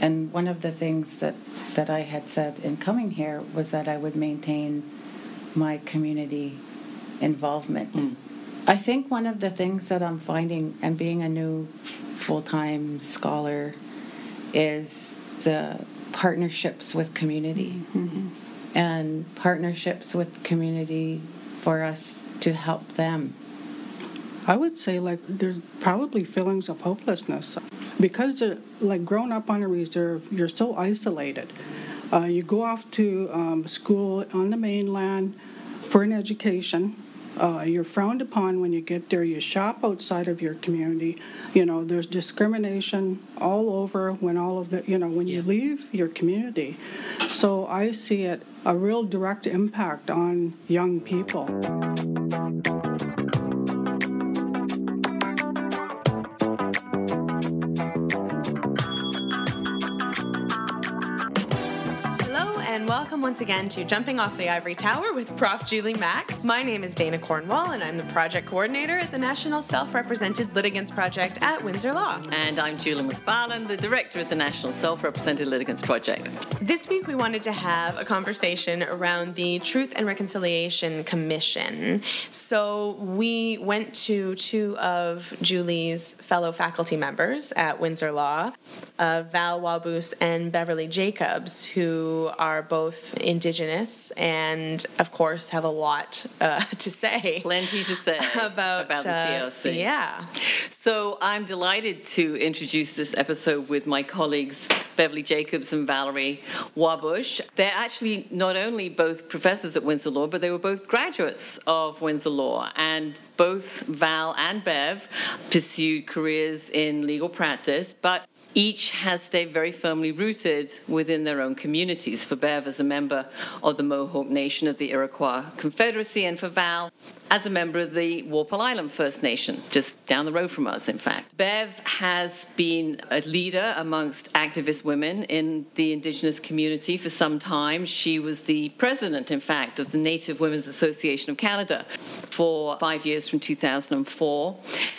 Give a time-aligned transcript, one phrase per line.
[0.00, 1.34] and one of the things that,
[1.74, 4.90] that I had said in coming here was that I would maintain
[5.54, 6.58] my community
[7.20, 7.94] involvement.
[7.94, 8.16] Mm.
[8.66, 11.66] I think one of the things that I'm finding, and being a new
[12.16, 13.74] full time scholar,
[14.52, 17.82] is the partnerships with community
[18.74, 21.20] and partnerships with community
[21.60, 23.34] for us to help them.
[24.46, 27.56] I would say like there's probably feelings of hopelessness
[28.00, 28.42] because
[28.80, 31.52] like growing up on a reserve, you're so isolated.
[32.12, 35.38] Uh, you go off to um, school on the mainland
[35.88, 36.96] for an education.
[37.40, 39.22] Uh, you're frowned upon when you get there.
[39.22, 41.20] You shop outside of your community.
[41.52, 45.92] You know, there's discrimination all over when all of the, you know, when you leave
[45.92, 46.78] your community.
[47.28, 52.25] So I see it a real direct impact on young people.
[63.06, 65.64] Welcome once again to Jumping Off the Ivory Tower with Prof.
[65.64, 66.42] Julie Mack.
[66.42, 70.90] My name is Dayna Cornwall and I'm the project coordinator at the National Self-Represented Litigants
[70.90, 72.20] Project at Windsor Law.
[72.32, 76.28] And I'm Julie Macfarlane, the director of the National Self Represented Litigants Project.
[76.60, 82.02] This week we wanted to have a conversation around the Truth and Reconciliation Commission.
[82.32, 88.52] So we went to two of Julie's fellow faculty members at Windsor Law,
[88.98, 95.70] uh, Val Waboose and Beverly Jacobs, who are both Indigenous and, of course, have a
[95.70, 97.40] lot uh, to say.
[97.42, 99.76] Plenty to say about, about the uh, TRC.
[99.76, 100.26] Yeah.
[100.70, 106.42] So I'm delighted to introduce this episode with my colleagues Beverly Jacobs and Valerie
[106.76, 107.40] Waboose.
[107.56, 112.00] They're actually not only both professors at Windsor Law, but they were both graduates of
[112.00, 112.70] Windsor Law.
[112.76, 115.06] And both Val and Bev
[115.50, 118.26] pursued careers in legal practice, but
[118.56, 122.24] each has stayed very firmly rooted within their own communities.
[122.24, 123.26] For Bev, as a member
[123.62, 126.90] of the Mohawk Nation of the Iroquois Confederacy, and for Val,
[127.30, 130.88] as a member of the Walpole Island First Nation, just down the road from us,
[130.88, 131.36] in fact.
[131.36, 137.84] Bev has been a leader amongst activist women in the Indigenous community for some time.
[137.84, 141.84] She was the president, in fact, of the Native Women's Association of Canada
[142.30, 144.56] for five years from 2004.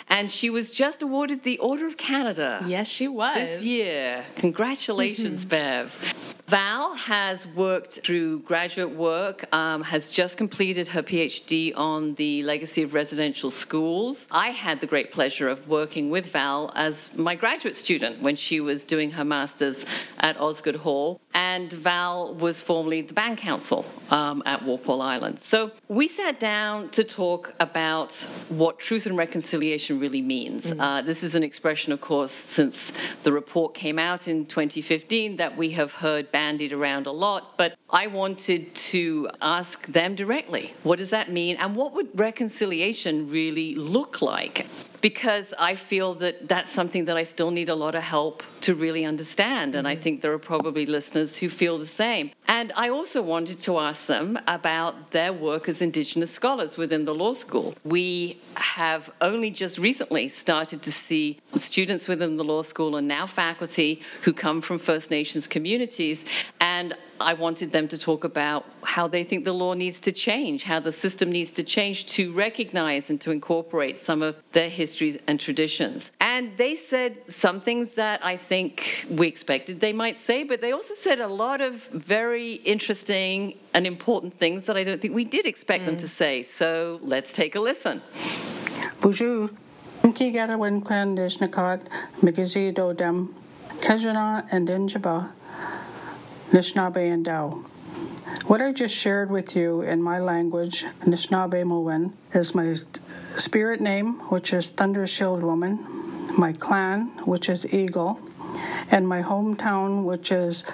[0.08, 3.36] And she was just awarded the Order of Canada Yes, she was.
[3.36, 4.24] this year.
[4.36, 5.48] Congratulations, mm-hmm.
[5.48, 6.36] Bev.
[6.48, 12.82] Val has worked through graduate work, um, has just completed her PhD on the legacy
[12.82, 14.26] of residential schools.
[14.30, 18.60] I had the great pleasure of working with Val as my graduate student when she
[18.60, 19.84] was doing her master's
[20.20, 21.20] at Osgoode Hall.
[21.34, 25.38] And Val was formerly the band council um, at Walpole Island.
[25.38, 28.14] So we sat down to talk about
[28.48, 30.72] what truth and reconciliation really means.
[30.72, 32.92] Uh, this is an expression, of course, since
[33.22, 37.74] the report came out in 2015 that we have heard bandied around a lot, but
[37.90, 43.74] I wanted to ask them directly what does that mean and what would reconciliation really
[43.74, 44.64] look like?
[45.00, 48.74] Because I feel that that's something that I still need a lot of help to
[48.74, 50.02] really understand, and I mm-hmm.
[50.02, 52.32] think there are probably listeners who feel the same.
[52.48, 57.14] And I also wanted to ask them about their work as Indigenous scholars within the
[57.14, 57.74] law school.
[57.84, 63.26] We have only just recently started to see students within the law school and now
[63.26, 66.24] faculty who come from First Nations communities,
[66.60, 70.62] and I wanted them to talk about how they think the law needs to change,
[70.62, 75.18] how the system needs to change to recognize and to incorporate some of their histories
[75.28, 76.10] and traditions.
[76.34, 77.12] And they said
[77.44, 81.32] some things that I think we expected they might say, but they also said a
[81.44, 83.34] lot of very interesting
[83.74, 86.04] and important things that I don't think we did expect them mm.
[86.06, 86.42] to say.
[86.42, 87.96] So let's take a listen.
[89.00, 89.48] Bonjour.
[90.02, 91.80] Mki gara wen kwan dishnakot,
[92.22, 93.34] migazi do dem,
[93.80, 95.16] kajana and injaba,
[96.52, 97.64] Nishnabé and Dao.
[98.46, 102.74] What I just shared with you in my language, Nishnabé Mowen, is my
[103.36, 105.78] spirit name, which is Thunder Shield Woman,
[106.36, 108.20] my clan, which is Eagle,
[108.90, 110.64] and my hometown, which is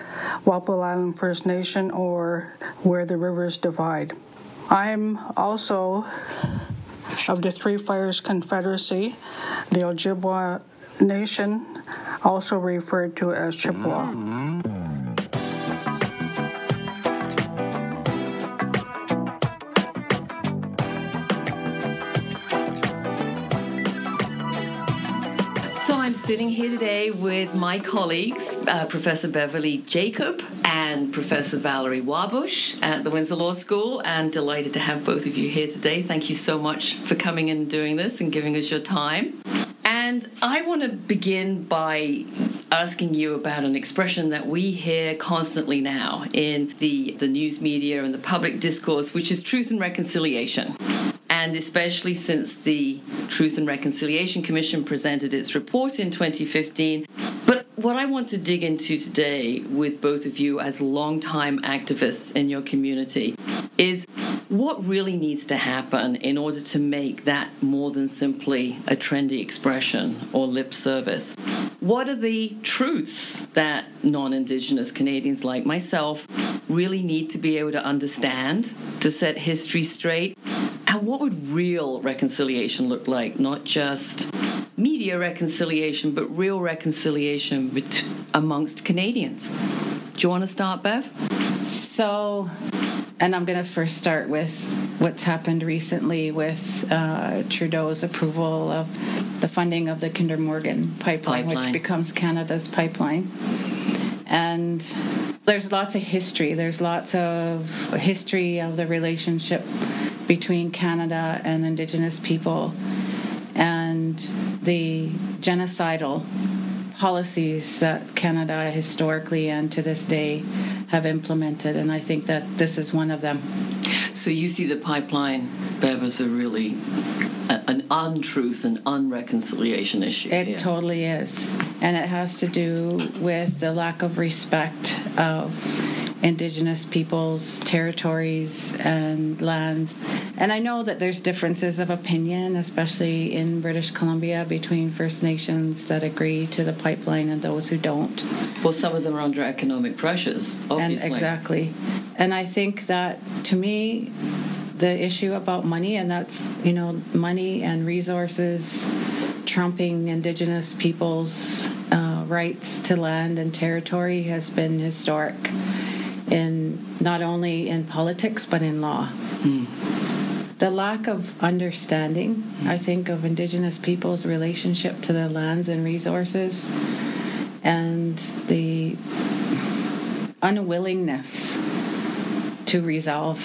[0.45, 2.53] Walpole Island First Nation, or
[2.83, 4.13] where the rivers divide.
[4.71, 6.07] I'm also
[7.29, 9.17] of the Three Fires Confederacy,
[9.71, 10.63] the Ojibwa
[11.01, 11.83] Nation,
[12.23, 14.13] also referred to as Chippewa.
[14.13, 14.74] So
[26.25, 33.05] sitting here today with my colleagues, uh, Professor Beverly Jacob and Professor Valerie Waboose at
[33.05, 36.01] the Windsor Law School, and delighted to have both of you here today.
[36.01, 39.43] Thank you so much for coming and doing this and giving us your time.
[39.85, 42.25] And I want to begin by
[42.73, 48.03] asking you about an expression that we hear constantly now in the, the news media
[48.03, 50.75] and the public discourse, which is truth and reconciliation.
[51.35, 57.09] And especially since the Truth and Reconciliation Commission presented its report in 2015.
[57.45, 62.31] But what I want to dig into today with both of you as longtime activists
[62.37, 63.35] in your community
[63.77, 64.07] is
[64.49, 69.43] what really needs to happen in order to make that more than simply a trendy
[69.43, 71.35] expression or lip service?
[71.81, 76.29] What are the truths that non Indigenous Canadians like myself
[76.69, 80.39] really need to be able to understand to set history straight?
[80.95, 83.41] And what would real reconciliation look like?
[83.41, 84.33] Not just
[84.77, 89.51] media reconciliation, but real reconciliation bet- amongst Canadians.
[89.51, 91.05] Do you want to start, Bev?
[91.67, 92.49] So,
[93.19, 94.55] and I'm going to first start with
[95.01, 101.47] what's happened recently with uh, Trudeau's approval of the funding of the Kinder Morgan pipeline,
[101.47, 101.65] Pipeline.
[101.65, 103.33] which becomes Canada's pipeline.
[104.27, 104.81] And
[105.45, 106.55] there's lots of history.
[106.55, 109.65] There's lots of history of the relationship
[110.27, 112.73] between Canada and Indigenous people
[113.55, 114.19] and
[114.63, 115.09] the
[115.41, 116.25] genocidal
[116.97, 120.43] policies that Canada historically and to this day
[120.89, 121.77] have implemented.
[121.77, 123.43] And I think that this is one of them.
[124.13, 125.51] So you see the pipeline,
[125.81, 126.77] Bev, as a really
[127.49, 130.31] a, an untruth and unreconciliation issue.
[130.31, 131.51] It totally is.
[131.81, 135.53] And it has to do with the lack of respect of
[136.25, 139.95] Indigenous peoples, territories, and lands.
[140.39, 145.87] And I know that there's differences of opinion, especially in British Columbia, between First Nations
[145.89, 148.25] that agree to the pipeline and those who don't.
[148.65, 151.09] Well, some of them are under economic pressures, obviously.
[151.09, 151.75] And exactly.
[152.17, 154.11] And I think that to me,
[154.77, 158.83] the issue about money, and that's, you know, money and resources
[159.45, 165.35] trumping Indigenous people's uh, rights to land and territory has been historic
[166.31, 169.07] in not only in politics but in law.
[169.07, 169.65] Hmm.
[170.59, 172.69] The lack of understanding, hmm.
[172.69, 176.71] I think, of Indigenous people's relationship to their lands and resources,
[177.63, 178.17] and
[178.47, 178.97] the
[180.43, 181.59] unwillingness
[182.67, 183.41] to resolve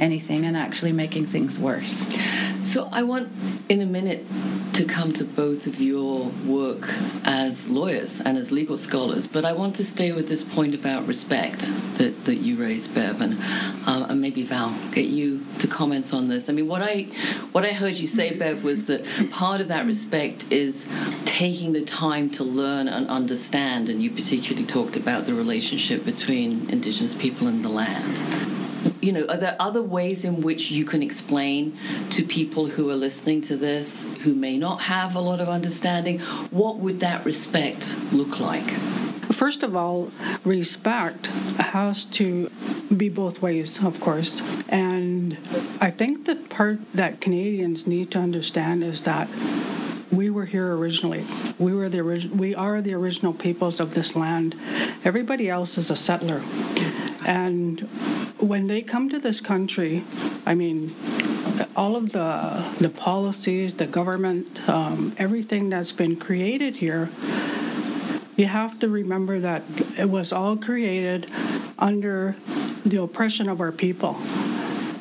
[0.00, 2.06] anything and actually making things worse.
[2.64, 3.30] So I want,
[3.68, 4.26] in a minute,
[4.72, 6.88] to come to both of your work
[7.24, 11.06] as lawyers and as legal scholars, but I want to stay with this point about
[11.06, 13.36] respect that, that you raised, Bev, and,
[13.86, 16.48] uh, and maybe Val, get you to comment on this.
[16.48, 17.02] I mean, what I
[17.52, 20.86] what I heard you say, Bev, was that part of that respect is
[21.26, 26.68] taking the time to learn and understand, and you particularly talked about the relationship between
[26.70, 28.53] Indigenous people and the land
[29.04, 31.76] you know, are there other ways in which you can explain
[32.10, 36.20] to people who are listening to this who may not have a lot of understanding
[36.50, 38.70] what would that respect look like?
[39.30, 40.10] First of all,
[40.44, 41.26] respect
[41.58, 42.50] has to
[42.96, 44.40] be both ways, of course.
[44.68, 45.36] And
[45.80, 49.28] I think the part that Canadians need to understand is that
[50.10, 51.24] we were here originally.
[51.58, 54.54] We were the orig- we are the original peoples of this land.
[55.04, 56.42] Everybody else is a settler.
[57.26, 57.88] And
[58.44, 60.04] when they come to this country,
[60.44, 60.94] I mean,
[61.74, 67.08] all of the the policies, the government, um, everything that's been created here,
[68.36, 69.62] you have to remember that
[69.96, 71.30] it was all created
[71.78, 72.36] under
[72.84, 74.16] the oppression of our people,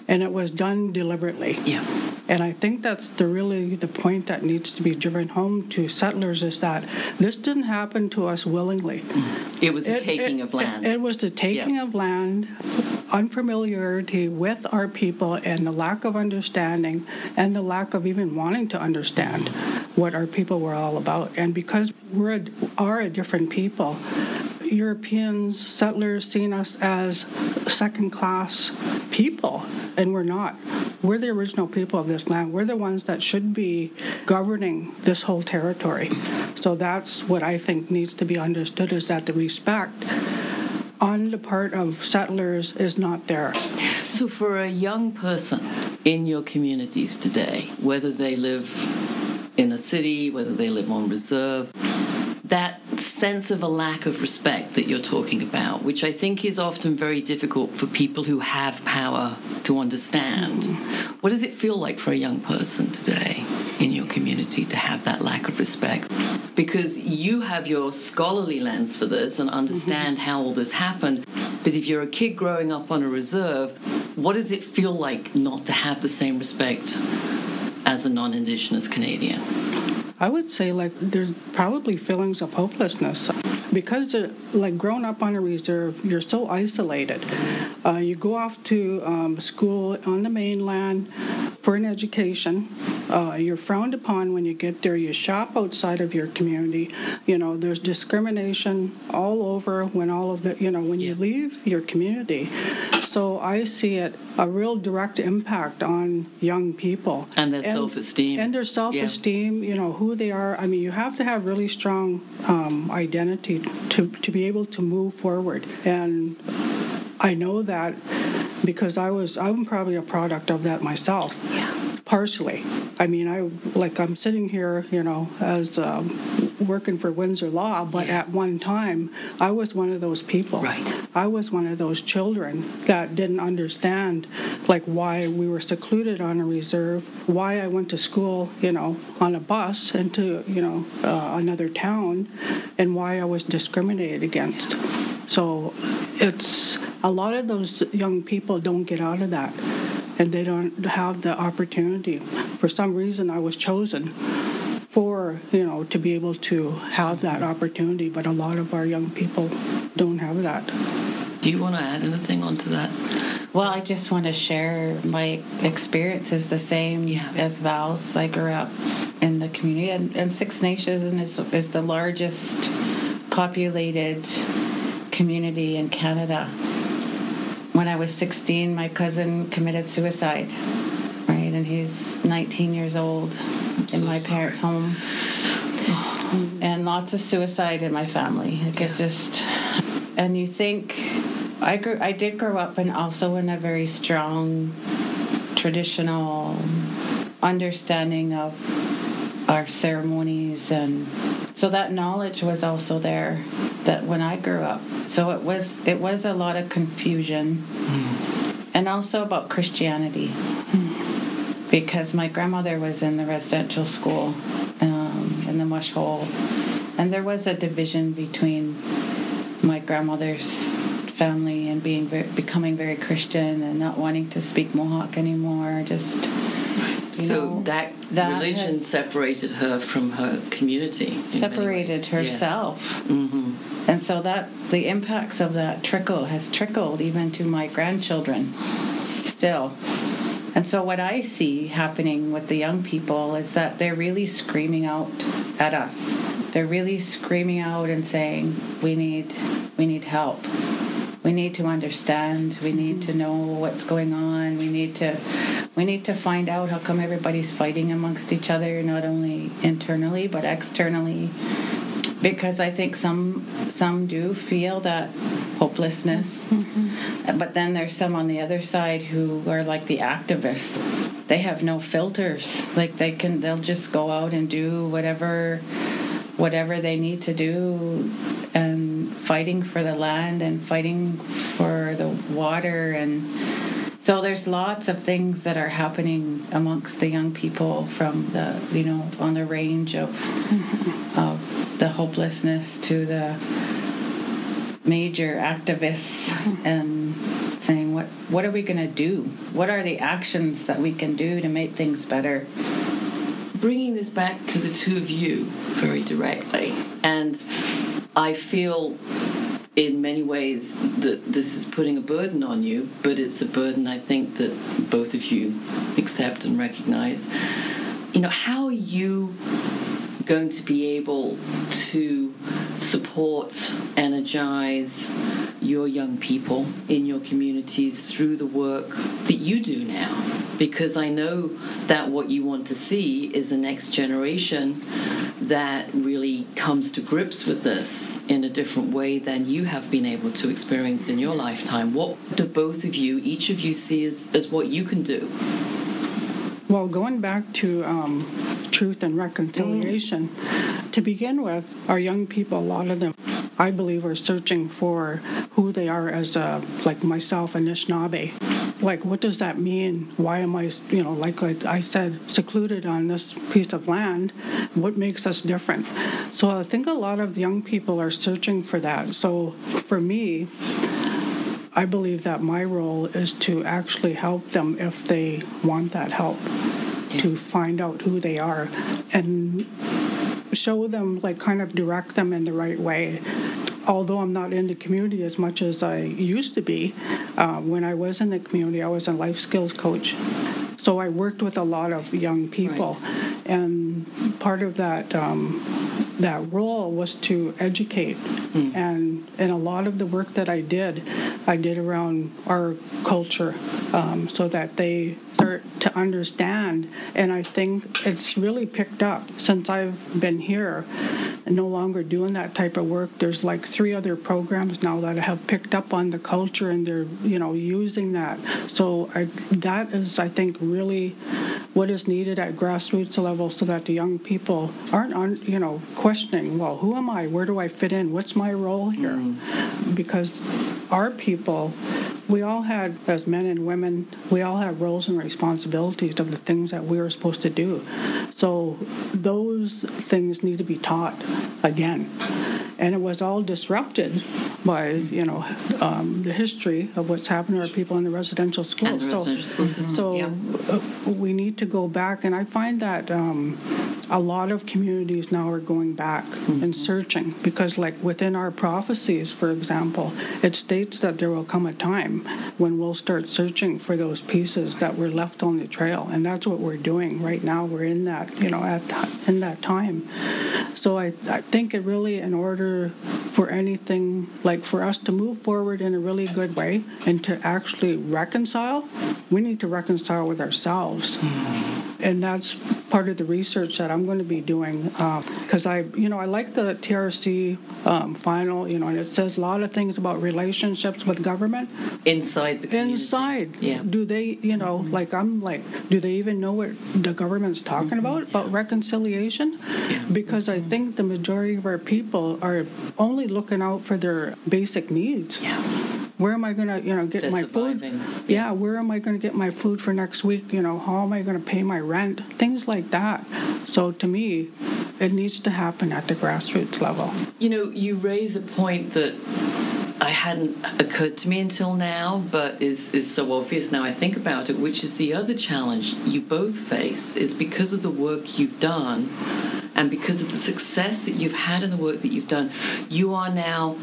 [0.07, 1.59] and it was done deliberately.
[1.65, 2.02] Yeah.
[2.27, 5.89] And I think that's the really the point that needs to be driven home to
[5.89, 6.83] settlers is that
[7.19, 9.03] this didn't happen to us willingly.
[9.61, 10.85] It was the It- taking it- of land.
[10.85, 11.83] It, it was the taking Yeah.
[11.83, 12.47] of land,
[13.11, 18.67] unfamiliarity with our people, and the lack of understanding, and the lack of even wanting
[18.69, 19.49] to understand
[19.95, 21.29] what our people were all about.
[21.37, 22.41] And because we're a,
[22.77, 23.97] are a different people,
[24.63, 27.25] Europeans, settlers, seen us as
[27.67, 28.71] second class
[29.11, 29.65] people,
[29.97, 30.55] and we're not.
[31.01, 32.53] We're the original people of this land.
[32.53, 33.91] We're the ones that should be
[34.25, 36.11] governing this whole territory.
[36.55, 40.05] So that's what I think needs to be understood is that the respect
[41.01, 43.53] on the part of settlers is not there.
[44.07, 45.59] So, for a young person
[46.05, 48.71] in your communities today, whether they live
[49.57, 51.71] in a city, whether they live on reserve,
[52.45, 56.57] that sense of a lack of respect that you're talking about, which I think is
[56.57, 60.65] often very difficult for people who have power to understand.
[61.21, 63.45] What does it feel like for a young person today
[63.79, 66.11] in your community to have that lack of respect?
[66.55, 71.25] Because you have your scholarly lens for this and understand how all this happened.
[71.63, 73.71] But if you're a kid growing up on a reserve,
[74.17, 76.97] what does it feel like not to have the same respect
[77.85, 79.41] as a non Indigenous Canadian?
[80.23, 83.29] I would say like there's probably feelings of hopelessness
[83.73, 84.15] because
[84.53, 87.21] like growing up on a reserve, you're so isolated.
[87.85, 91.13] Uh, you go off to um, school on the mainland
[91.61, 92.69] for an education.
[93.09, 94.95] Uh, you're frowned upon when you get there.
[94.95, 96.89] You shop outside of your community.
[97.25, 101.09] You know, there's discrimination all over when all of the, you know, when yeah.
[101.09, 102.49] you leave your community.
[103.13, 108.53] So I see it a real direct impact on young people and their self-esteem and
[108.55, 109.63] their self-esteem.
[109.63, 109.69] Yeah.
[109.69, 110.57] You know who they are.
[110.59, 114.81] I mean, you have to have really strong um, identity to to be able to
[114.81, 115.65] move forward.
[115.85, 116.37] And
[117.19, 117.95] I know that
[118.65, 121.37] because I was I'm probably a product of that myself.
[121.51, 122.63] Yeah partially.
[122.99, 127.85] I mean, I like I'm sitting here, you know, as um, working for Windsor Law,
[127.85, 128.19] but yeah.
[128.19, 130.61] at one time I was one of those people.
[130.61, 131.01] Right.
[131.13, 134.27] I was one of those children that didn't understand,
[134.67, 138.97] like why we were secluded on a reserve, why I went to school, you know,
[139.19, 142.27] on a bus into you know uh, another town,
[142.77, 144.75] and why I was discriminated against.
[145.29, 145.73] So
[146.15, 149.53] it's a lot of those young people don't get out of that
[150.19, 152.19] and they don't have the opportunity.
[152.19, 154.13] For some reason, I was chosen
[154.93, 158.85] for you know to be able to have that opportunity, but a lot of our
[158.85, 159.49] young people
[159.97, 160.65] don't have that.
[161.41, 162.91] Do you want to add anything onto that?
[163.53, 167.33] Well, I just want to share my experience is the same yeah.
[167.35, 168.15] as Val's.
[168.15, 168.69] I grew up
[169.19, 172.69] in the community, and, and Six Nations is, is the largest
[173.31, 174.25] populated
[175.11, 176.49] community in Canada
[177.73, 180.51] when I was 16, my cousin committed suicide,
[181.55, 184.33] And he's 19 years old I'm in so my sorry.
[184.33, 184.95] parents' home.
[186.61, 188.59] And lots of suicide in my family.
[188.65, 188.85] Like yeah.
[188.85, 189.43] it's just,
[190.17, 190.95] and you think,
[191.61, 194.73] I grew, I did grow up and also in a very strong,
[195.55, 196.57] traditional
[197.43, 198.53] understanding of
[199.49, 201.07] our ceremonies and
[201.53, 203.43] so that knowledge was also there
[203.83, 208.67] that when I grew up so it was it was a lot of confusion mm.
[208.73, 210.92] and also about Christianity mm.
[211.73, 214.35] Because my grandmother was in the residential school
[214.79, 216.27] um, in the mush hole
[216.99, 218.77] and there was a division between
[219.63, 220.69] my grandmother's
[221.17, 226.23] family and being very, becoming very Christian and not wanting to speak Mohawk anymore just
[227.15, 231.19] so know, that, that religion separated her from her community.
[231.31, 232.79] Separated herself.
[232.83, 233.07] Yes.
[233.07, 233.89] Mm-hmm.
[233.89, 238.53] And so that the impacts of that trickle has trickled even to my grandchildren
[239.21, 239.73] still.
[240.55, 244.85] And so what I see happening with the young people is that they're really screaming
[244.85, 245.11] out
[245.59, 246.15] at us.
[246.51, 249.33] They're really screaming out and saying, "We need
[249.77, 250.45] we need help."
[251.23, 255.17] we need to understand we need to know what's going on we need to
[255.75, 260.27] we need to find out how come everybody's fighting amongst each other not only internally
[260.27, 261.29] but externally
[262.23, 265.09] because i think some some do feel that
[265.63, 266.45] hopelessness.
[266.45, 267.37] Mm-hmm.
[267.37, 270.77] but then there's some on the other side who are like the activists.
[271.27, 272.65] They have no filters.
[272.75, 275.57] Like they can they'll just go out and do whatever
[276.35, 278.11] whatever they need to do
[278.53, 281.13] and fighting for the land and fighting
[281.57, 283.23] for the water and
[284.01, 288.83] so there's lots of things that are happening amongst the young people from the you
[288.83, 290.09] know on the range of
[291.17, 291.39] of
[291.83, 293.35] the hopelessness to the
[294.85, 296.31] major activists
[296.65, 297.13] and
[297.61, 301.15] saying what what are we going to do what are the actions that we can
[301.15, 302.47] do to make things better
[303.63, 307.41] bringing this back to the two of you very directly, and
[308.13, 308.97] I feel
[309.73, 313.87] in many ways that this is putting a burden on you, but it's a burden
[313.87, 315.57] I think that both of you
[315.97, 317.25] accept and recognize.
[318.13, 319.33] You know, how you
[320.25, 321.37] going to be able
[321.71, 322.33] to
[322.77, 325.15] support, energize
[325.61, 330.23] your young people in your communities through the work that you do now?
[330.57, 331.47] Because I know
[331.87, 334.83] that what you want to see is the next generation
[335.41, 340.05] that really comes to grips with this in a different way than you have been
[340.05, 341.93] able to experience in your lifetime.
[341.93, 345.29] What do both of you, each of you, see as, as what you can do?
[346.73, 348.25] Well, going back to um,
[348.71, 350.91] truth and reconciliation, mm.
[350.91, 353.13] to begin with, our young people, a lot of them,
[353.59, 355.17] I believe, are searching for
[355.51, 358.33] who they are as a, like myself, Anishinaabe.
[358.81, 360.11] Like, what does that mean?
[360.17, 364.31] Why am I, you know, like I said, secluded on this piece of land?
[364.73, 365.85] What makes us different?
[366.31, 369.13] So I think a lot of young people are searching for that.
[369.13, 369.51] So
[369.85, 370.47] for me,
[371.75, 376.37] I believe that my role is to actually help them if they want that help,
[377.09, 377.21] yeah.
[377.21, 378.69] to find out who they are.
[379.11, 379.65] And
[380.53, 383.21] show them, like kind of direct them in the right way.
[383.87, 386.93] Although I'm not in the community as much as I used to be,
[387.37, 390.15] uh, when I was in the community, I was a life skills coach.
[390.79, 393.41] So I worked with a lot of young people, right.
[393.45, 394.05] and
[394.39, 398.17] part of that um, that role was to educate.
[398.17, 398.75] Mm.
[398.75, 401.03] And and a lot of the work that I did,
[401.47, 403.55] I did around our culture,
[403.93, 406.91] um, so that they start to understand.
[407.15, 410.85] And I think it's really picked up since I've been here
[411.45, 413.17] and no longer doing that type of work.
[413.19, 417.07] There's like three other programs now that have picked up on the culture and they're,
[417.23, 418.39] you know, using that.
[418.69, 421.09] So I, that is, I think, really
[421.73, 425.81] what is needed at grassroots level so that the young people aren't, on, you know,
[425.95, 427.27] questioning, well, who am I?
[427.27, 428.13] Where do I fit in?
[428.13, 429.09] What's my role here?
[429.09, 429.95] Mm.
[429.95, 430.39] Because
[430.91, 431.73] our people
[432.27, 436.37] we all had, as men and women, we all had roles and responsibilities of the
[436.37, 437.85] things that we were supposed to do.
[438.35, 438.77] So
[439.13, 441.15] those things need to be taught
[441.63, 442.09] again.
[442.79, 444.23] And it was all disrupted
[444.65, 445.45] by, you know,
[445.79, 449.03] um, the history of what's happened to our people in the residential schools.
[449.03, 449.95] And the residential so, school system.
[449.95, 450.79] So yeah.
[451.05, 453.57] we need to go back, and I find that um,
[454.13, 456.63] a lot of communities now are going back mm-hmm.
[456.63, 461.65] and searching because, like within our prophecies, for example, it states that there will come
[461.65, 462.23] a time
[462.59, 466.45] when we'll start searching for those pieces that were left on the trail, and that's
[466.45, 467.65] what we're doing right now.
[467.65, 468.83] We're in that, you know, at
[469.27, 470.07] in that time.
[470.75, 472.89] So I, I think it really, in order
[473.33, 477.39] for anything like for us to move forward in a really good way and to
[477.43, 478.87] actually reconcile,
[479.31, 481.17] we need to reconcile with ourselves.
[481.17, 482.53] Mm-hmm and that's
[482.89, 486.19] part of the research that I'm going to be doing because uh, I, you know,
[486.19, 487.57] I like the TRC
[487.87, 491.69] um, final, you know, and it says a lot of things about relationships with government
[492.05, 492.93] inside the community.
[492.93, 493.81] Inside, yeah.
[493.81, 494.91] Do they, you know, mm-hmm.
[494.91, 498.05] like I'm like, do they even know what the government's talking mm-hmm.
[498.05, 499.59] about about reconciliation?
[499.89, 500.05] Yeah.
[500.11, 500.65] Because mm-hmm.
[500.65, 502.65] I think the majority of our people are
[502.99, 505.41] only looking out for their basic needs.
[505.41, 507.81] Yeah where am I going to, you know, get my food?
[507.81, 507.99] Yeah.
[508.27, 510.53] yeah, where am I going to get my food for next week?
[510.53, 512.21] You know, how am I going to pay my rent?
[512.33, 513.25] Things like that.
[513.67, 514.49] So to me,
[514.99, 517.11] it needs to happen at the grassroots level.
[517.39, 519.15] You know, you raise a point that
[519.99, 524.17] I hadn't occurred to me until now, but is, is so obvious now I think
[524.17, 528.37] about it, which is the other challenge you both face is because of the work
[528.37, 529.09] you've done
[529.75, 532.51] and because of the success that you've had in the work that you've done,
[532.89, 533.77] you are now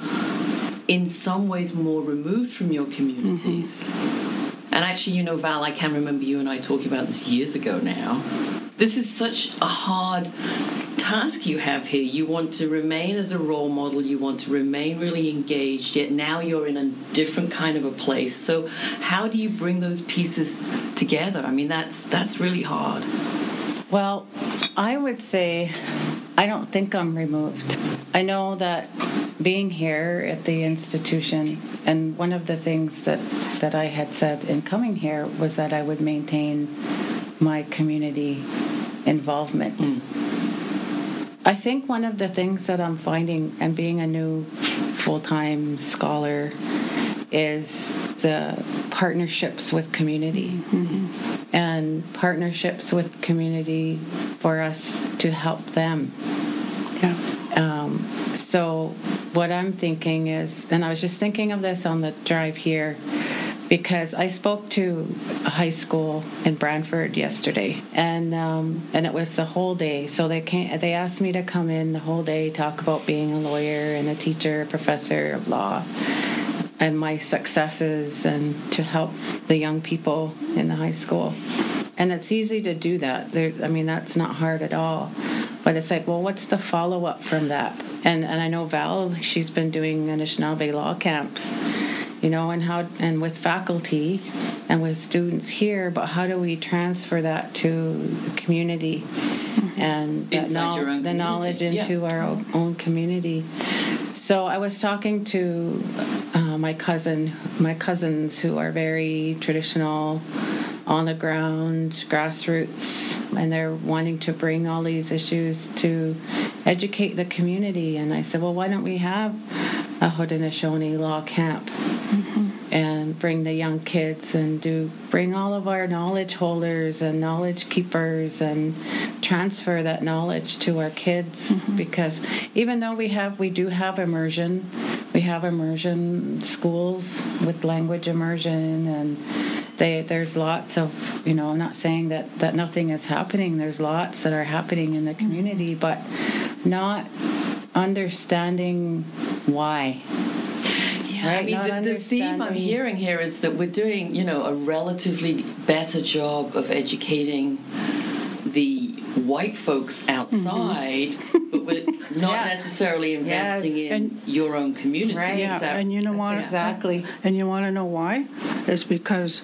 [0.91, 3.89] in some ways more removed from your communities.
[3.89, 4.75] Mm-hmm.
[4.75, 7.55] And actually, you know, Val, I can remember you and I talking about this years
[7.55, 8.21] ago now.
[8.77, 10.33] This is such a hard
[10.97, 12.03] task you have here.
[12.03, 16.11] You want to remain as a role model, you want to remain really engaged, yet
[16.11, 18.35] now you're in a different kind of a place.
[18.35, 18.67] So
[19.01, 20.61] how do you bring those pieces
[20.97, 21.41] together?
[21.47, 23.05] I mean that's that's really hard.
[23.93, 24.27] Well,
[24.77, 25.71] I would say
[26.37, 27.79] I don't think I'm removed.
[28.13, 28.89] I know that
[29.41, 33.19] being here at the institution, and one of the things that,
[33.61, 36.69] that I had said in coming here was that I would maintain
[37.41, 38.45] my community
[39.07, 39.79] involvement.
[39.79, 40.01] Mm.
[41.45, 45.79] I think one of the things that I'm finding, and being a new full time
[45.79, 46.53] scholar,
[47.33, 51.57] is the partnerships with community mm-hmm.
[51.57, 56.13] and partnerships with community for us to help them.
[57.03, 57.17] Yeah.
[57.57, 58.05] Um,
[58.37, 58.95] so,
[59.33, 62.97] what I'm thinking is, and I was just thinking of this on the drive here,
[63.69, 65.15] because I spoke to
[65.45, 70.09] a high school in Brantford yesterday, and um, and it was the whole day.
[70.09, 73.33] So they came, they asked me to come in the whole day, talk about being
[73.33, 75.85] a lawyer and a teacher, professor of law,
[76.81, 79.13] and my successes, and to help
[79.47, 81.33] the young people in the high school.
[81.97, 83.31] And it's easy to do that.
[83.31, 85.13] There, I mean, that's not hard at all.
[85.63, 87.81] But it's like, well, what's the follow up from that?
[88.05, 91.57] And and I know Val, she's been doing Anishinaabe law camps,
[92.23, 94.21] you know, and how and with faculty
[94.69, 95.91] and with students here.
[95.91, 99.05] But how do we transfer that to the community
[99.77, 102.11] and that no- the knowledge into yeah.
[102.11, 103.45] our own community?
[104.31, 105.83] So I was talking to
[106.35, 110.23] uh, my cousin, my cousins who are very traditional
[110.87, 116.15] on the ground, grassroots, and they're wanting to bring all these issues to
[116.65, 117.97] educate the community.
[117.97, 119.35] And I said, well, why don't we have
[120.01, 122.30] a Haudenosaunee law camp mm-hmm.
[122.71, 127.69] And bring the young kids and do bring all of our knowledge holders and knowledge
[127.69, 128.75] keepers and
[129.23, 131.77] transfer that knowledge to our kids mm-hmm.
[131.77, 132.21] because
[132.55, 134.71] even though we have we do have immersion
[135.13, 139.17] we have immersion schools with language immersion and
[139.81, 143.57] they, there's lots of, you know, I'm not saying that, that nothing is happening.
[143.57, 145.99] There's lots that are happening in the community, but
[146.67, 147.07] not
[147.75, 149.05] understanding
[149.47, 150.03] why.
[151.21, 154.15] Yeah, Right, I mean, not the, the theme I'm hearing here is that we're doing,
[154.15, 157.59] you know, a relatively better job of educating
[158.45, 160.19] the white folks mm-hmm.
[160.19, 161.17] outside,
[161.51, 161.85] but we're
[162.17, 162.45] not Yeah.
[162.45, 163.93] necessarily investing Yes.
[163.93, 165.19] in And- your own community.
[165.19, 165.39] Right.
[165.39, 166.39] Yeah, and you know what?
[166.39, 167.05] Exactly.
[167.23, 168.27] And you want to know why?
[168.67, 169.43] It's because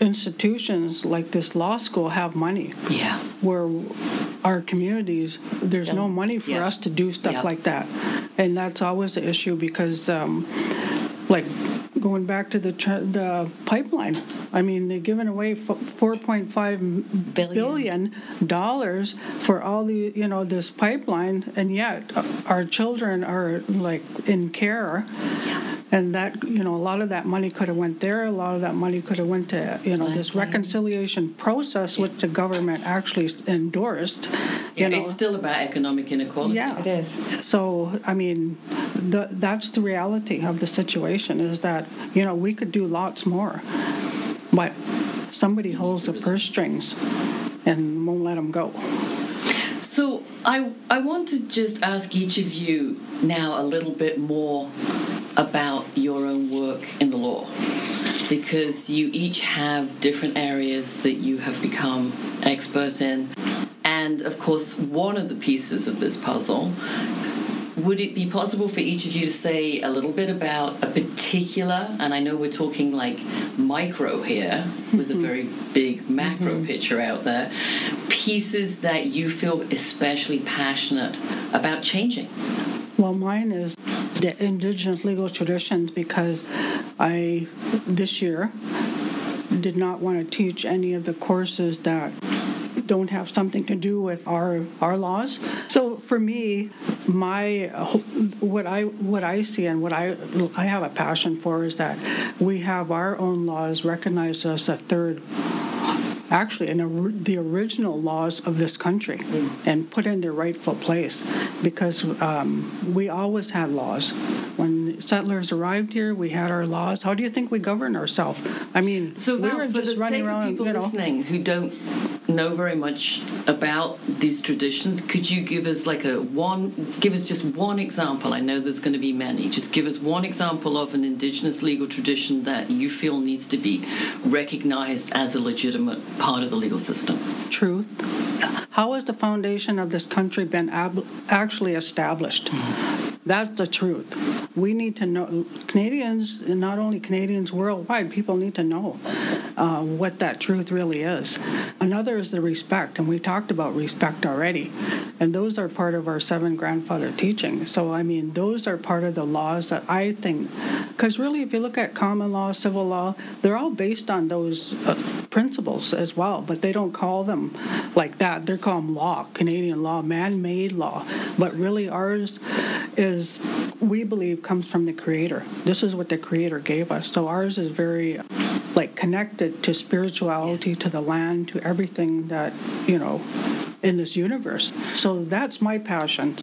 [0.00, 2.74] institutions like this law school have money.
[2.90, 3.18] yeah.
[3.40, 3.68] where
[4.44, 6.66] our communities there's no money for Yeah.
[6.66, 7.42] us to do stuff Yeah.
[7.42, 7.86] like that
[8.36, 10.46] and that's always the issue because um,
[11.28, 11.44] like
[12.00, 15.66] going back to the tr- the pipeline i mean they're giving away f-
[15.98, 17.54] 4.5 Billion.
[17.54, 18.14] billion
[18.46, 24.02] dollars for all the you know this pipeline and yet uh, our children are like
[24.28, 25.06] in care
[25.90, 28.54] and that you know a lot of that money could have went there a lot
[28.54, 30.48] of that money could have went to you know Land this planning.
[30.52, 36.54] reconciliation process which the government actually endorsed you Yeah, know it's still about economic inequality.
[36.56, 36.78] Yeah.
[36.80, 37.08] It is.
[37.54, 37.62] so
[38.04, 38.58] i mean
[38.94, 43.24] the, that's the reality of the situation is that you know we could do lots
[43.24, 43.62] more
[44.52, 44.72] but
[45.32, 46.94] somebody holds the purse strings
[47.64, 48.66] and won't let them go
[49.98, 54.70] So I I want to just ask each of you now a little bit more
[55.36, 57.48] about your own work in the law
[58.28, 62.12] because you each have different areas that you have become
[62.44, 63.30] experts in.
[63.82, 66.74] And of course one of the pieces of this puzzle
[67.78, 70.86] would it be possible for each of you to say a little bit about a
[70.88, 73.18] particular, and I know we're talking like
[73.56, 75.22] micro here with a mm-hmm.
[75.22, 76.64] very big macro mm-hmm.
[76.64, 77.50] picture out there,
[78.18, 81.16] pieces that you feel especially passionate
[81.54, 82.28] about changing?
[82.98, 86.44] Well, mine is the indigenous legal traditions because
[86.98, 87.46] I,
[87.86, 88.50] this year,
[89.60, 92.12] did not want to teach any of the courses that
[92.86, 95.38] don't have something to do with our our laws.
[95.68, 96.70] So for me,
[97.06, 97.66] my
[98.40, 100.16] what I what I see and what I
[100.56, 101.98] I have a passion for is that
[102.40, 105.22] we have our own laws recognized as a third
[106.30, 109.20] actually in or- the original laws of this country
[109.64, 111.24] and put in their rightful place
[111.62, 114.10] because um, we always had laws.
[114.56, 117.02] When settlers arrived here, we had our laws.
[117.02, 118.40] How do you think we govern ourselves?
[118.74, 120.72] I mean, So, we Val, were for just the running sake around, of people you
[120.72, 120.80] know.
[120.80, 121.72] listening who don't
[122.28, 126.94] know very much about these traditions, could you give us like a one?
[127.00, 128.34] Give us just one example.
[128.34, 129.48] I know there's going to be many.
[129.48, 133.56] Just give us one example of an indigenous legal tradition that you feel needs to
[133.56, 133.84] be
[134.24, 137.18] recognized as a legitimate part of the legal system.
[137.50, 137.86] truth.
[138.70, 142.50] How has the foundation of this country been ab- actually established?
[143.26, 144.48] That's the truth.
[144.56, 148.98] We need to know, Canadians, and not only Canadians worldwide, people need to know
[149.56, 151.38] uh, what that truth really is.
[151.80, 154.70] Another is the respect, and we talked about respect already.
[155.20, 157.70] And those are part of our seven grandfather teachings.
[157.70, 160.50] So, I mean, those are part of the laws that I think,
[160.88, 164.74] because really, if you look at common law, civil law, they're all based on those
[164.86, 164.94] uh,
[165.30, 167.56] principles as well, but they don't call them
[167.94, 168.46] like that.
[168.46, 171.04] They're called law, Canadian law, man made law.
[171.38, 172.38] But really, ours
[172.96, 173.40] is,
[173.80, 175.44] we believe, comes from the Creator.
[175.64, 177.10] This is what the Creator gave us.
[177.10, 178.20] So, ours is very
[178.78, 180.78] like connected to spirituality, Yes.
[180.84, 182.52] to the land, to everything that,
[182.86, 183.20] you know,
[183.82, 184.72] in this universe.
[184.94, 186.36] So that's my passion.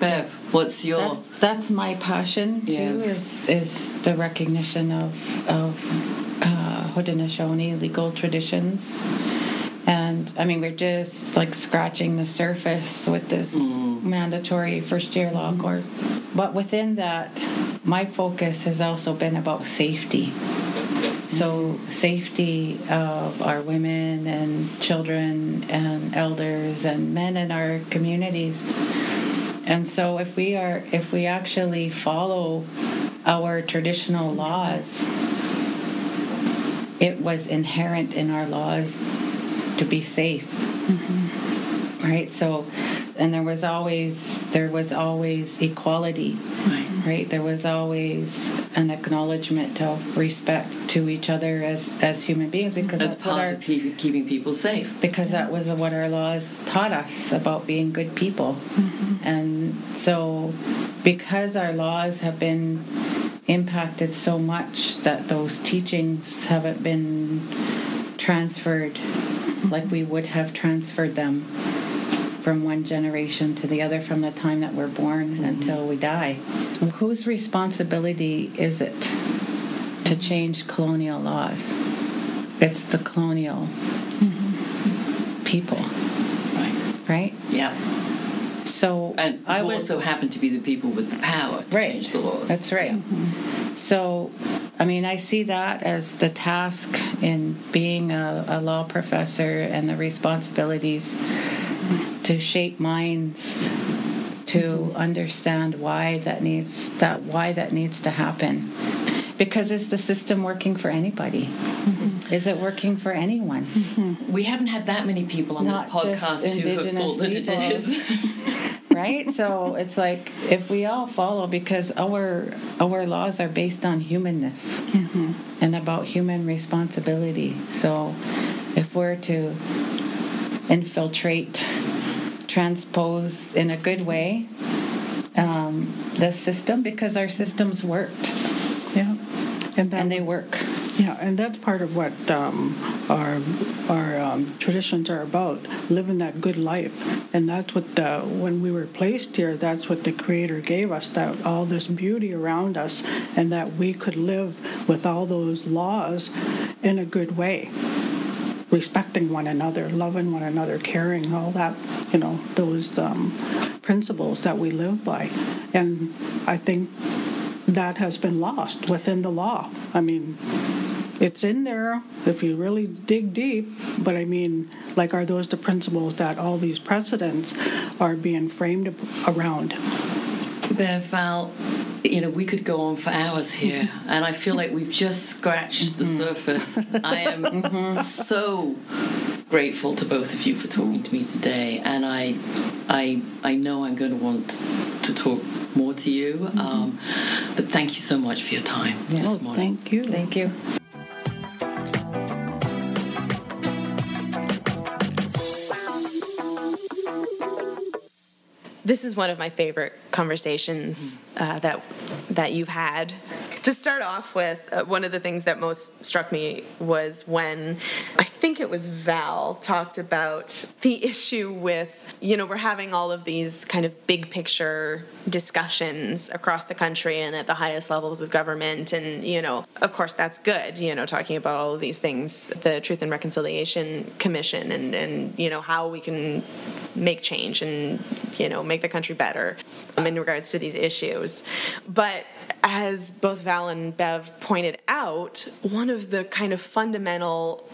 [0.00, 2.72] Bev, what's your That's, that's my passion too.
[2.72, 3.12] Yeah.
[3.14, 3.68] Is is
[4.02, 5.10] the recognition of
[5.48, 5.70] of
[6.42, 9.02] uh, Haudenosaunee legal traditions,
[9.86, 13.54] and I mean we're just like scratching the surface with this
[14.14, 15.88] mandatory first year law course.
[16.34, 17.30] But within that,
[17.84, 20.26] my focus has also been about safety.
[21.34, 21.80] Mm-hmm.
[21.80, 28.72] So safety of our women and children and elders and men in our communities.
[29.66, 32.64] And so if we are if we actually follow
[33.26, 35.02] our traditional laws,
[37.00, 38.98] it was inherent in our laws
[39.78, 40.48] to be safe.
[40.50, 42.08] Mm-hmm.
[42.08, 42.32] Right?
[42.34, 42.66] So
[43.16, 46.36] and there was always there was always equality.
[46.66, 46.90] Right.
[47.06, 47.28] Right?
[47.28, 53.00] There was always an acknowledgement of respect to each other as as human beings because
[53.00, 55.00] as that's what part our of keeping people safe?
[55.00, 58.54] because that was what our laws taught us about being good people.
[58.54, 59.14] Mm-hmm.
[59.26, 60.52] And so,
[61.02, 62.84] because our laws have been
[63.46, 67.46] impacted so much that those teachings haven't been
[68.16, 68.98] transferred
[69.70, 71.44] like we would have transferred them
[72.44, 75.44] from one generation to the other from the time that we're born mm-hmm.
[75.44, 76.34] until we die.
[76.98, 79.10] Whose responsibility is it
[80.04, 81.74] to change colonial laws?
[82.60, 83.66] It's the colonial
[84.20, 85.44] mm-hmm.
[85.44, 87.08] people, Right.
[87.08, 87.34] right?
[87.48, 87.74] Yeah.
[88.64, 91.92] so And I would also happen to be the people with the power to right.
[91.92, 92.48] change the laws.
[92.48, 92.92] That's right.
[92.92, 93.74] Mm-hmm.
[93.76, 94.30] So,
[94.78, 99.88] I mean, I see that as the task in being a, a law professor and
[99.88, 101.16] the responsibilities
[102.24, 103.68] to shape minds
[104.46, 108.70] to understand why that needs that why that needs to happen.
[109.36, 111.46] Because is the system working for anybody?
[111.46, 112.32] Mm-hmm.
[112.32, 113.64] Is it working for anyone?
[113.64, 114.32] Mm-hmm.
[114.32, 117.48] We haven't had that many people on Not this podcast who have thought that it
[117.48, 118.00] is.
[118.90, 119.30] right?
[119.32, 124.80] So it's like if we all follow because our our laws are based on humanness
[124.80, 125.32] mm-hmm.
[125.60, 127.56] and about human responsibility.
[127.72, 128.14] So
[128.76, 129.56] if we're to
[130.68, 131.66] infiltrate
[132.54, 134.46] transpose in a good way
[135.36, 138.26] um, the system because our systems worked
[138.94, 139.16] Yeah.
[139.76, 140.52] And, that and they work
[140.96, 142.76] Yeah, and that's part of what um,
[143.10, 143.40] our
[143.88, 145.58] our um, traditions are about,
[145.90, 146.94] living that good life.
[147.34, 151.08] And that's what the, when we were placed here, that's what the Creator gave us,
[151.08, 153.02] that all this beauty around us,
[153.36, 154.54] and that we could live
[154.88, 156.30] with all those laws
[156.82, 157.70] in a good way,
[158.74, 161.76] respecting one another, loving one another, caring, all that,
[162.12, 163.32] you know, those um,
[163.82, 165.30] principles that we live by.
[165.72, 166.12] And
[166.44, 166.90] I think
[167.68, 169.70] that has been lost within the law.
[169.94, 170.36] I mean,
[171.20, 175.56] it's in there if you really dig deep, but I mean, like, are those the
[175.56, 177.54] principles that all these precedents
[178.00, 178.92] are being framed
[179.28, 179.70] around?
[180.76, 184.90] Bev, you know, we could go on for hours here, and I feel like we've
[184.90, 186.18] just scratched the mm-hmm.
[186.18, 186.78] surface.
[187.02, 188.00] I am mm-hmm.
[188.02, 188.76] so
[189.48, 192.36] grateful to both of you for talking to me today, and I,
[192.88, 194.62] I, I know I'm going to want
[195.02, 195.42] to talk
[195.74, 196.34] more to you.
[196.34, 196.58] Mm-hmm.
[196.58, 196.98] Um,
[197.56, 199.76] but thank you so much for your time this Oh, morning.
[199.76, 200.04] thank you.
[200.04, 200.52] thank you
[208.84, 211.82] This is one of my favorite conversations uh, that
[212.30, 213.14] that you've had.
[213.62, 217.78] To start off with, uh, one of the things that most struck me was when
[218.18, 223.12] I think it was Val talked about the issue with you know we're having all
[223.12, 228.22] of these kind of big picture discussions across the country and at the highest levels
[228.22, 230.78] of government, and you know of course that's good.
[230.78, 235.38] You know talking about all of these things, the Truth and Reconciliation Commission, and and
[235.38, 236.42] you know how we can
[236.96, 238.02] make change and
[238.38, 239.58] you know make the country better
[239.98, 241.42] um, in regards to these issues
[241.88, 242.24] but
[242.62, 247.68] as both val and bev pointed out one of the kind of fundamental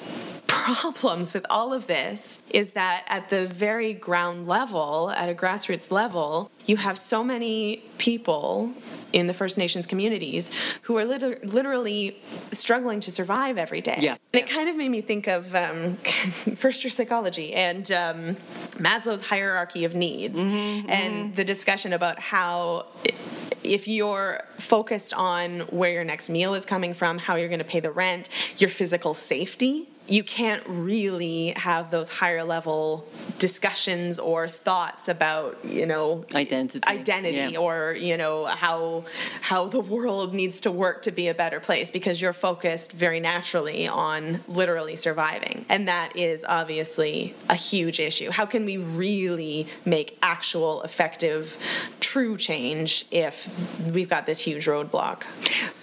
[0.51, 5.91] problems with all of this is that at the very ground level at a grassroots
[5.91, 8.73] level you have so many people
[9.13, 10.51] in the first nations communities
[10.83, 12.17] who are liter- literally
[12.53, 14.17] struggling to survive every day Yeah.
[14.33, 15.97] and it kind of made me think of um,
[16.57, 18.37] first year psychology and um,
[18.77, 23.15] Maslow's hierarchy of needs and the discussion about how i-
[23.63, 27.65] if you're focused on where your next meal is coming from, how you're going to
[27.65, 33.07] pay the rent, your physical safety, you can't really have those higher level
[33.39, 36.87] discussions or thoughts about, you know, Identity.
[36.89, 37.59] identity Yeah.
[37.61, 39.05] or you know how
[39.41, 43.21] how the world needs to work to be a better place because you're focused very
[43.21, 49.67] naturally on literally surviving and that is obviously a huge issue how can we really
[49.85, 51.57] make actual effective
[52.01, 53.49] true change if
[53.93, 55.23] we've got this huge roadblock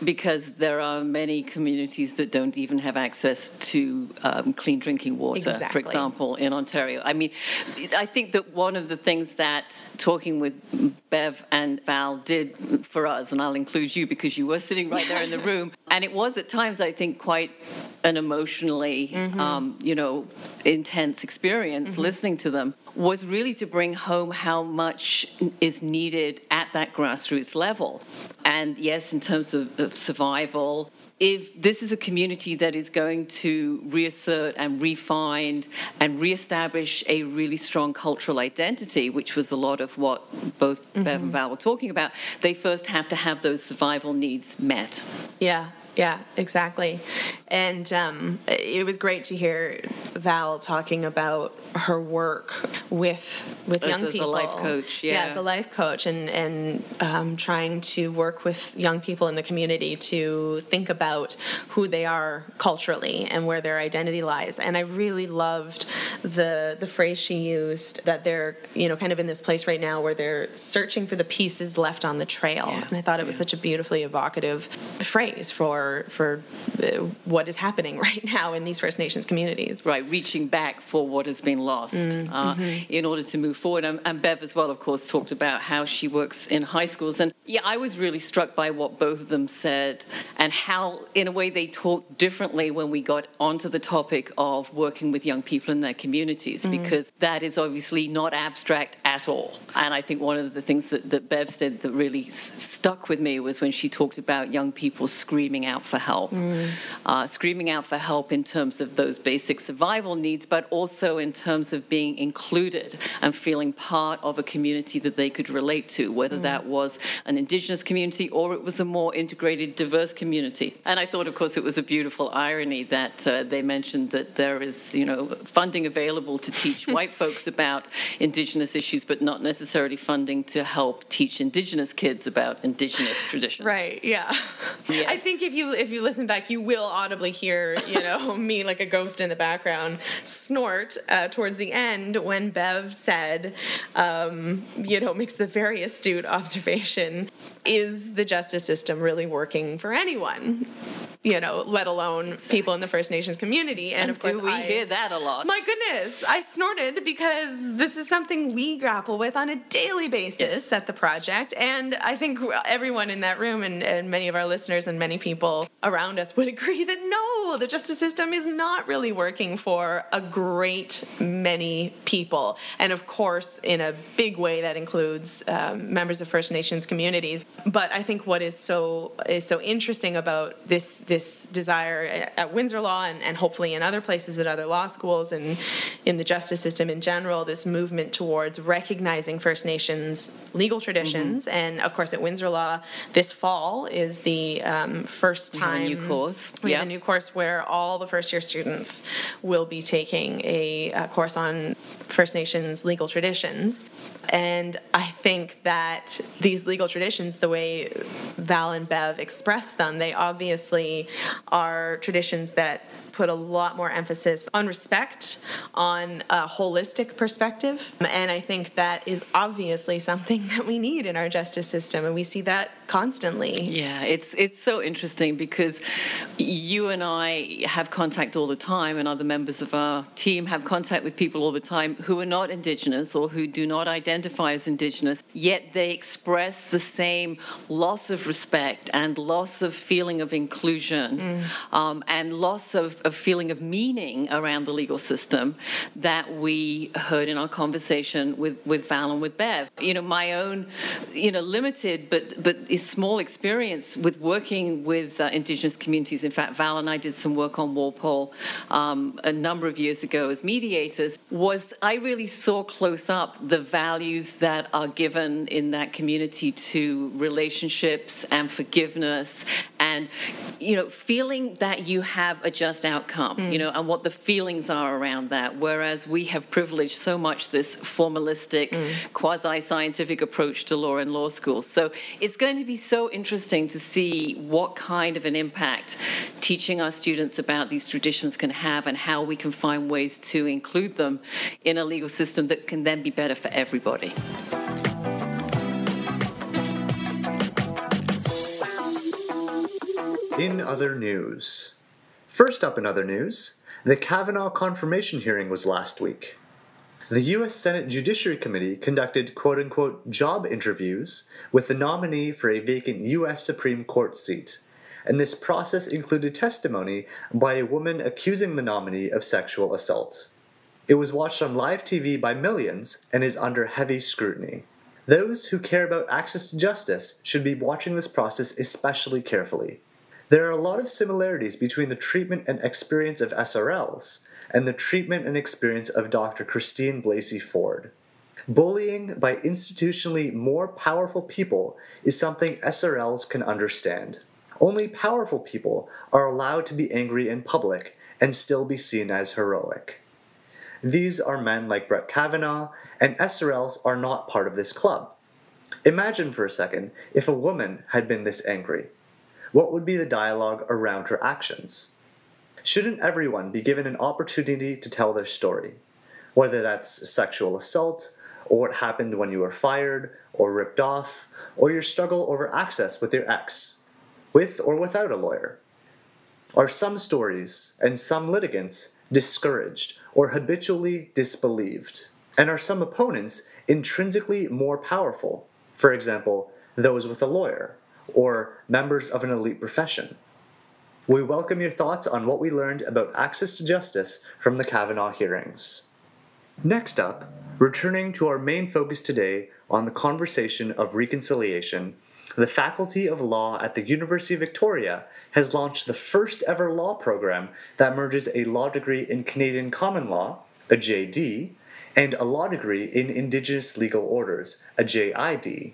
[0.03, 5.53] Because there are many communities that don't even have access to um, clean drinking water,
[5.71, 7.01] for example, in Ontario.
[7.03, 7.31] I mean,
[7.95, 10.53] I think that one of the things that talking with
[11.09, 15.07] Bev and Val did for us, and I'll include you because you were sitting right
[15.07, 17.49] there in the room, and it was at times, I think, quite
[18.03, 19.39] an emotionally, mm-hmm.
[19.39, 20.27] um, you know,
[20.63, 22.01] intense experience mm-hmm.
[22.01, 25.25] listening to them, was really to bring home how much
[25.59, 28.03] is needed at that grassroots level.
[28.45, 33.25] And yes, in terms of, of survival, if this is a community that is going
[33.25, 35.63] to reassert and refine
[35.99, 40.21] and reestablish a really strong cultural identity, which was a lot of what
[40.59, 41.31] both Bev and mm-hmm.
[41.31, 45.03] Val were talking about, they first have to have those survival needs met.
[45.39, 46.99] Yeah, yeah, exactly.
[47.49, 49.81] And um, it was great to hear
[50.13, 52.53] Val talking about her work
[52.89, 54.31] with with As- young as a people.
[54.31, 55.25] life coach, yeah.
[55.25, 59.43] as a life coach, and and um, trying to work with young people in the
[59.43, 61.35] community to think about
[61.69, 64.59] who they are culturally and where their identity lies.
[64.59, 65.85] And I really loved
[66.23, 69.81] the the phrase she used that they're you know kind of in this place right
[69.81, 72.67] now where they're searching for the pieces left on the trail.
[72.67, 73.39] Yeah, And I thought it was yeah.
[73.39, 76.41] such a beautifully evocative phrase for for
[76.81, 76.87] uh,
[77.25, 79.85] what is happening right now in these First Nations communities.
[79.85, 82.91] Right, reaching back for what has been lost mm, uh, mm-hmm.
[82.91, 83.83] in order to move forward.
[83.85, 87.19] And, and, Bev, as well, of course, talked about how she works in high schools.
[87.19, 90.05] And yeah, I was really struck by what both of them said
[90.37, 94.73] and how, in a way, they talked differently when we got onto the topic of
[94.73, 96.71] working with young people in their communities, mm.
[96.71, 99.53] because that is obviously not abstract at all.
[99.75, 103.09] And I think one of the things that, that Bev said that really s- stuck
[103.09, 106.31] with me was when she talked about young people screaming out for help.
[106.31, 106.69] Mm.
[107.05, 111.33] Uh, screaming out for help in terms of those basic survival needs, but also in
[111.33, 116.11] terms of being included and feeling part of a community that they could relate to,
[116.11, 116.43] whether mm.
[116.43, 120.69] that was an Indigenous community or it was a more integrated, diverse community.
[120.85, 124.35] And I thought, of course, it was a beautiful irony that uh, they mentioned that
[124.35, 127.85] there is, you know, funding available to teach white folks about
[128.19, 133.65] Indigenous issues, but not necessarily funding to help teach Indigenous kids about Indigenous traditions.
[133.65, 134.03] Right.
[134.03, 134.31] Yeah.
[134.89, 135.05] yeah.
[135.07, 138.63] I think if you if you listen back, you will audibly hear, you know, me
[138.63, 143.53] like a ghost in the background snort uh, towards the end when Bev said,
[143.95, 147.29] um, you know, makes the very astute observation:
[147.65, 150.67] Is the justice system really working for anyone?
[151.23, 153.93] You know, let alone people in the First Nations community.
[153.93, 155.45] And, and of course, we I, hear that a lot.
[155.45, 160.39] My goodness, I snorted because this is something we grapple with on a daily basis
[160.39, 160.73] yes.
[160.73, 164.45] at the project, and I think everyone in that room and, and many of our
[164.45, 168.87] listeners and many people around us would agree that no, the justice system is not
[168.87, 172.57] really working for a great many people.
[172.79, 177.45] And of course, in a big way, that includes um, members of First Nations communities.
[177.65, 181.16] But I think what is so is so interesting about this this
[181.47, 185.57] desire at Windsor Law and, and hopefully in other places at other law schools and
[186.05, 191.45] in the justice system in general, this movement towards recognizing First Nations legal traditions.
[191.45, 191.57] Mm-hmm.
[191.57, 192.81] And of course, at Windsor Law,
[193.13, 196.53] this fall is the um, first time we have a new course.
[196.63, 196.79] We yep.
[196.79, 199.03] have a new course where all the first year students
[199.41, 203.85] will be taking a, a course on First Nations legal traditions.
[204.29, 207.91] And I think that these legal traditions, the way
[208.37, 210.96] Val and Bev express them, they obviously
[211.49, 212.85] are traditions that
[213.17, 215.39] put a lot more emphasis on respect,
[215.73, 217.91] on a holistic perspective.
[217.99, 222.05] And I think that is obviously something that we need in our justice system.
[222.05, 223.63] And we see that constantly.
[223.63, 225.81] Yeah, it's it's so interesting because
[226.37, 230.63] you and I have contact all the time, and other members of our team have
[230.63, 234.53] contact with people all the time who are not Indigenous or who do not identify
[234.53, 240.33] as Indigenous, yet they express the same loss of respect and loss of feeling of
[240.33, 241.75] inclusion mm.
[241.75, 245.55] um, and loss of, of feeling of meaning around the legal system
[245.95, 249.69] that we heard in our conversation with, with Val and with Bev.
[249.79, 250.67] You know, my own,
[251.13, 256.23] you know, limited but but small experience with working with uh, Indigenous communities.
[256.23, 258.33] In fact, Val and I did some work on Walpole
[258.69, 261.17] um, a number of years ago as mediators.
[261.31, 267.11] Was I really saw close up the values that are given in that community to
[267.15, 269.45] relationships and forgiveness,
[269.79, 270.09] and
[270.59, 272.96] you know, feeling that you have a just outcome.
[273.05, 273.51] Mm.
[273.51, 275.57] You know, and what the feelings are around that.
[275.57, 278.93] Whereas we have privileged so much this formalistic, mm.
[279.13, 281.67] quasi-scientific approach to law in law schools.
[281.67, 285.97] So it's going to be so interesting to see what kind of an impact
[286.41, 290.45] teaching our students about these traditions can have and how we can find ways to
[290.45, 291.19] include them
[291.63, 294.13] in a legal system that can then be better for everybody.
[300.37, 301.76] In other news.
[302.37, 306.35] First up in other news, the Kavanaugh confirmation hearing was last week
[307.09, 307.55] the U.S.
[307.55, 313.43] Senate Judiciary Committee conducted quote unquote job interviews with the nominee for a vacant U.S.
[313.43, 314.59] Supreme Court seat,
[315.03, 320.27] and this process included testimony by a woman accusing the nominee of sexual assault.
[320.87, 324.63] It was watched on live TV by millions and is under heavy scrutiny.
[325.07, 329.79] Those who care about access to justice should be watching this process especially carefully.
[330.29, 334.73] There are a lot of similarities between the treatment and experience of SRLs and the
[334.73, 336.43] treatment and experience of Dr.
[336.43, 337.91] Christine Blasey Ford.
[338.45, 344.19] Bullying by institutionally more powerful people is something SRLs can understand.
[344.59, 349.31] Only powerful people are allowed to be angry in public and still be seen as
[349.31, 350.01] heroic.
[350.83, 355.09] These are men like Brett Kavanaugh, and SRLs are not part of this club.
[355.85, 358.87] Imagine for a second if a woman had been this angry.
[359.53, 361.95] What would be the dialogue around her actions?
[362.63, 365.75] Shouldn't everyone be given an opportunity to tell their story?
[366.33, 368.11] Whether that's sexual assault,
[368.47, 372.99] or what happened when you were fired, or ripped off, or your struggle over access
[372.99, 373.83] with your ex,
[374.33, 375.59] with or without a lawyer.
[376.55, 382.07] Are some stories and some litigants discouraged or habitually disbelieved?
[382.37, 385.47] And are some opponents intrinsically more powerful?
[385.73, 387.77] For example, those with a lawyer
[388.13, 390.15] or members of an elite profession.
[391.07, 395.11] We welcome your thoughts on what we learned about access to justice from the Kavanaugh
[395.11, 395.89] hearings.
[396.63, 401.95] Next up, returning to our main focus today on the conversation of reconciliation,
[402.35, 406.93] the Faculty of Law at the University of Victoria has launched the first ever law
[406.93, 410.39] program that merges a law degree in Canadian Common Law,
[410.69, 411.51] a JD,
[411.95, 415.73] and a law degree in Indigenous Legal Orders, a JID.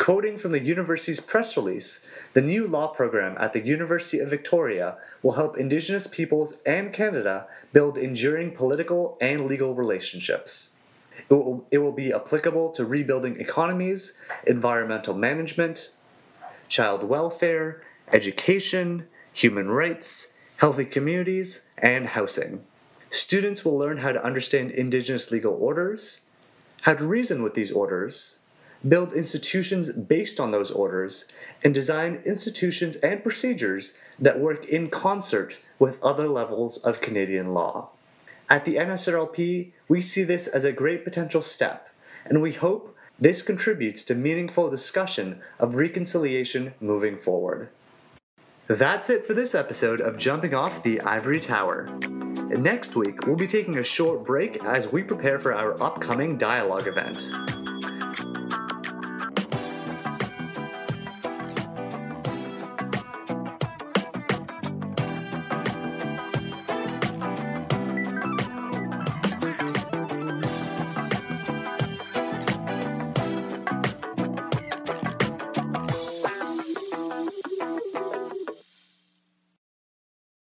[0.00, 4.96] Quoting from the university's press release, the new law program at the University of Victoria
[5.22, 10.78] will help Indigenous peoples and Canada build enduring political and legal relationships.
[11.18, 15.90] It will, it will be applicable to rebuilding economies, environmental management,
[16.66, 22.64] child welfare, education, human rights, healthy communities, and housing.
[23.10, 26.30] Students will learn how to understand Indigenous legal orders,
[26.82, 28.39] how to reason with these orders,
[28.86, 31.30] build institutions based on those orders,
[31.62, 37.90] and design institutions and procedures that work in concert with other levels of Canadian law.
[38.48, 41.90] At the NSRLP, we see this as a great potential step,
[42.24, 47.68] and we hope this contributes to meaningful discussion of reconciliation moving forward.
[48.66, 51.90] That's it for this episode of Jumping Off the Ivory Tower.
[52.48, 56.86] Next week, we'll be taking a short break as we prepare for our upcoming dialogue
[56.86, 57.30] event.